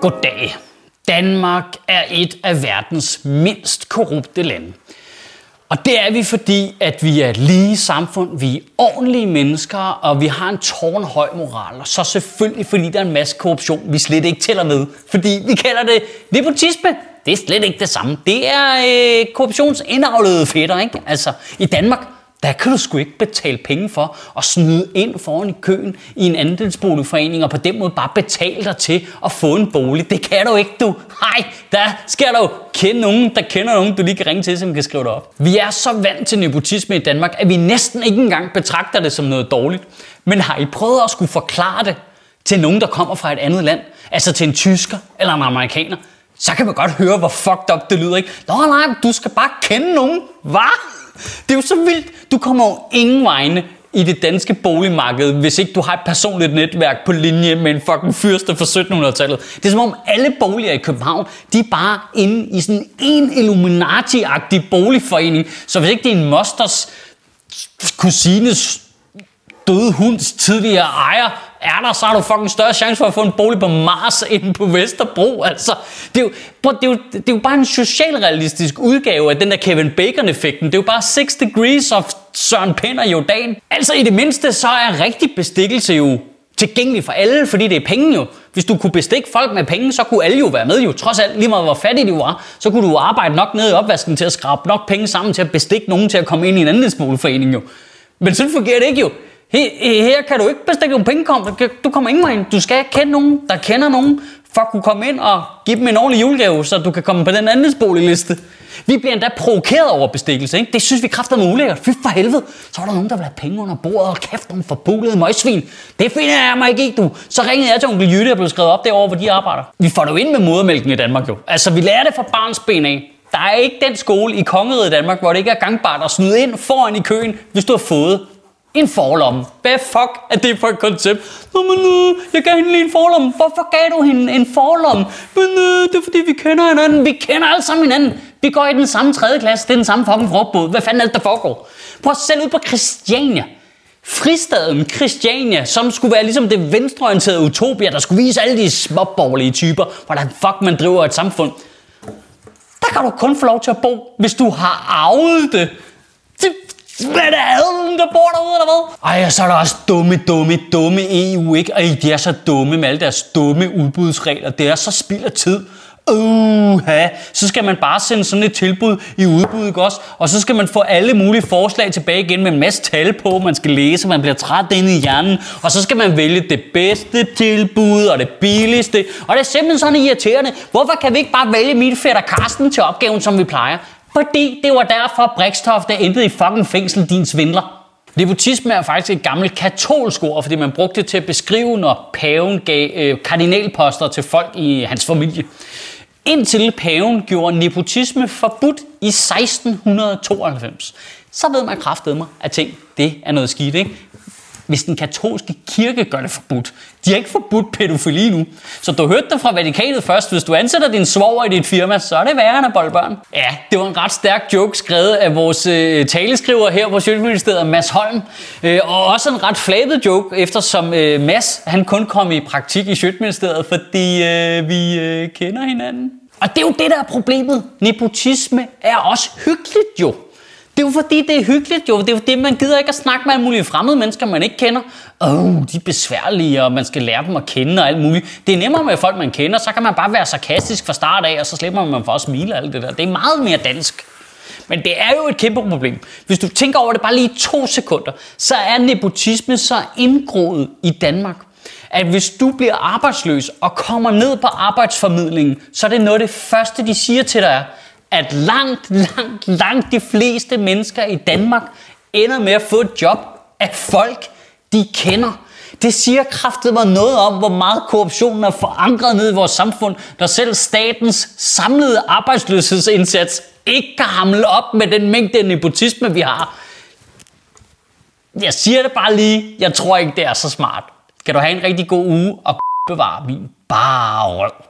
[0.00, 0.56] Goddag.
[1.08, 4.72] Danmark er et af verdens mindst korrupte lande.
[5.68, 9.78] Og det er vi, fordi at vi er et lige samfund, vi er ordentlige mennesker,
[9.78, 11.80] og vi har en tårnhøj moral.
[11.80, 14.86] Og så selvfølgelig, fordi der er en masse korruption, vi slet ikke tæller med.
[15.10, 16.96] Fordi vi kalder det nepotisme.
[17.26, 18.18] Det er slet ikke det samme.
[18.26, 21.02] Det er øh, korruptionsindavlede fætter, ikke?
[21.06, 22.06] Altså, i Danmark,
[22.42, 26.26] der kan du sgu ikke betale penge for at snyde ind foran i køen i
[26.26, 30.10] en andelsboligforening og på den måde bare betale dig til at få en bolig.
[30.10, 30.94] Det kan du ikke, du.
[31.20, 34.74] Hej, der skal du kende nogen, der kender nogen, du lige kan ringe til, som
[34.74, 35.34] kan skrive dig op.
[35.38, 39.12] Vi er så vant til nepotisme i Danmark, at vi næsten ikke engang betragter det
[39.12, 39.82] som noget dårligt.
[40.24, 41.96] Men har I prøvet at skulle forklare det
[42.44, 43.80] til nogen, der kommer fra et andet land?
[44.10, 45.96] Altså til en tysker eller en amerikaner?
[46.38, 48.28] Så kan man godt høre, hvor fucked up det lyder, ikke?
[48.48, 50.20] Nå nej, du skal bare kende nogen.
[50.42, 50.99] Hvad?
[51.48, 52.06] Det er jo så vildt.
[52.32, 56.54] Du kommer jo ingen vegne i det danske boligmarked, hvis ikke du har et personligt
[56.54, 59.38] netværk på linje med en fucking fyrste fra 1700-tallet.
[59.56, 63.32] Det er som om alle boliger i København, de er bare inde i sådan en
[63.32, 65.46] Illuminati-agtig boligforening.
[65.66, 66.88] Så hvis ikke det er en mosters
[67.96, 68.80] kusines
[69.66, 73.22] døde hunds tidligere ejer, er der, så har du fucking større chance for at få
[73.22, 75.42] en bolig på Mars end på Vesterbro.
[75.42, 75.74] Altså,
[76.14, 76.30] det, er jo,
[76.64, 80.66] det, er jo, det er jo bare en socialrealistisk udgave af den der Kevin Bacon-effekten.
[80.66, 83.56] Det er jo bare 6 degrees of Søren Pind og Jordan.
[83.70, 86.18] Altså i det mindste, så er rigtig bestikkelse jo
[86.56, 88.26] tilgængelig for alle, fordi det er penge jo.
[88.52, 90.92] Hvis du kunne bestikke folk med penge, så kunne alle jo være med jo.
[90.92, 93.72] Trods alt, lige meget hvor fattig du var, så kunne du arbejde nok ned i
[93.72, 96.58] opvasken til at skrabe nok penge sammen til at bestikke nogen til at komme ind
[96.58, 97.62] i en andelsboligforening jo.
[98.18, 99.10] Men sådan fungerer det ikke jo.
[99.52, 99.68] Her,
[100.04, 101.66] her kan du ikke bestikke en pengekonto.
[101.84, 102.44] du kommer ingen ind.
[102.52, 104.20] Du skal kende nogen, der kender nogen,
[104.54, 107.24] for at kunne komme ind og give dem en ordentlig julegave, så du kan komme
[107.24, 108.38] på den andelsboligliste.
[108.86, 110.72] Vi bliver endda provokeret over bestikkelse, ikke?
[110.72, 111.78] Det synes vi kræfter med ulækkert.
[111.78, 112.42] Fy for helvede.
[112.72, 115.68] Så var der nogen, der ville have penge under bordet, og kæft, nogle forbulede møgsvin.
[115.98, 117.10] Det finder jeg mig ikke i, du.
[117.28, 119.62] Så ringede jeg til onkel Jytte og blev skrevet op derovre, hvor de arbejder.
[119.78, 121.36] Vi får det jo ind med modermælken i Danmark, jo.
[121.46, 123.12] Altså, vi lærer det fra barns ben af.
[123.32, 126.40] Der er ikke den skole i kongeriget Danmark, hvor det ikke er gangbart at snyde
[126.40, 128.26] ind foran i køen, hvis du har fået
[128.74, 129.44] en forlomme.
[129.62, 131.20] Hvad fuck er det for et koncept?
[131.54, 133.32] Nå, men øh, jeg gav hende lige en forlomme.
[133.36, 135.06] Hvorfor gav du hende en forlomme?
[135.34, 137.04] Men øh, det er fordi, vi kender hinanden.
[137.04, 138.20] Vi kender alle sammen hinanden.
[138.42, 139.66] Vi går i den samme tredje klasse.
[139.66, 140.70] Det er den samme fucking frugtbåd.
[140.70, 141.68] Hvad fanden er det, der foregår?
[142.02, 143.44] Prøv at selv ud på Christiania.
[144.02, 149.50] Fristaden Christiania, som skulle være ligesom det venstreorienterede utopia, der skulle vise alle de småborgerlige
[149.50, 151.52] typer, hvordan fuck man driver et samfund.
[152.80, 155.68] Der kan du kun få lov til at bo, hvis du har arvet det.
[156.40, 156.52] det
[157.04, 159.10] hvad er det adelen, der bor derude, eller hvad?
[159.10, 161.72] Ej, og så er der også dumme, dumme, dumme EU, ikke?
[161.72, 164.50] Ej, de er så dumme med alle deres dumme udbudsregler.
[164.50, 165.60] Det er så spild af tid.
[166.12, 166.80] Uh,
[167.32, 170.00] så skal man bare sende sådan et tilbud i udbud, ikke også?
[170.18, 173.38] Og så skal man få alle mulige forslag tilbage igen med en masse tal på,
[173.38, 176.62] man skal læse, man bliver træt inde i hjernen, og så skal man vælge det
[176.74, 179.04] bedste tilbud og det billigste.
[179.28, 180.52] Og det er simpelthen sådan irriterende.
[180.70, 183.78] Hvorfor kan vi ikke bare vælge min fætter Karsten til opgaven, som vi plejer?
[184.12, 187.76] Fordi det var derfor, Brikstof endte i fucking fængsel, din svindler.
[188.14, 192.10] Nepotisme er faktisk et gammelt katolsk ord, fordi man brugte det til at beskrive, når
[192.14, 195.44] paven gav øh, kardinalposter til folk i hans familie.
[196.24, 200.94] Indtil paven gjorde nepotisme forbudt i 1692.
[201.30, 203.74] Så ved man kraftedeme, at ting det er noget skidt.
[203.74, 203.90] Ikke?
[204.70, 206.72] Hvis den katolske kirke gør det forbudt.
[207.04, 208.46] De har ikke forbudt pædofili nu.
[208.82, 210.32] Så du hørte det fra Vatikanet først.
[210.32, 212.90] Hvis du ansætter din svoger i dit firma, så er det værre end at bolle
[212.90, 213.16] børn.
[213.34, 217.66] Ja, det var en ret stærk joke skrevet af vores øh, taleskriver her på Sjøtministeriet,
[217.66, 218.22] Mads Holm.
[218.62, 222.88] Øh, og også en ret flabet joke, eftersom øh, Mads han kun kom i praktik
[222.88, 226.10] i Sjøtministeriet, fordi øh, vi øh, kender hinanden.
[226.40, 227.64] Og det er jo det, der er problemet.
[227.80, 230.14] Nepotisme er også hyggeligt jo.
[230.76, 232.00] Det er jo fordi, det er hyggeligt jo.
[232.00, 234.42] Det er jo det, man gider ikke at snakke med alle mulige fremmede mennesker, man
[234.42, 234.80] ikke kender.
[235.20, 238.40] Åh, oh, de er besværlige, og man skal lære dem at kende og alt muligt.
[238.46, 239.58] Det er nemmere med folk, man kender.
[239.58, 242.20] Så kan man bare være sarkastisk fra start af, og så slipper man for at
[242.20, 242.90] smile og alt det der.
[242.90, 244.04] Det er meget mere dansk.
[244.68, 246.00] Men det er jo et kæmpe problem.
[246.26, 250.90] Hvis du tænker over det bare lige to sekunder, så er nepotisme så indgroet i
[250.90, 251.36] Danmark,
[251.90, 256.28] at hvis du bliver arbejdsløs og kommer ned på arbejdsformidlingen, så er det noget af
[256.28, 257.62] det første, de siger til dig er,
[258.10, 261.62] at langt, langt, langt de fleste mennesker i Danmark
[262.12, 263.18] ender med at få et job
[263.60, 264.26] af folk,
[264.72, 265.32] de kender.
[265.82, 269.96] Det siger kraftet mig noget om, hvor meget korruptionen er forankret ned i vores samfund,
[270.18, 276.58] når selv statens samlede arbejdsløshedsindsats ikke kan hamle op med den mængde nepotisme, vi har.
[278.40, 280.84] Jeg siger det bare lige, jeg tror ikke, det er så smart.
[281.26, 284.69] Kan du have en rigtig god uge og bevare min bare røv.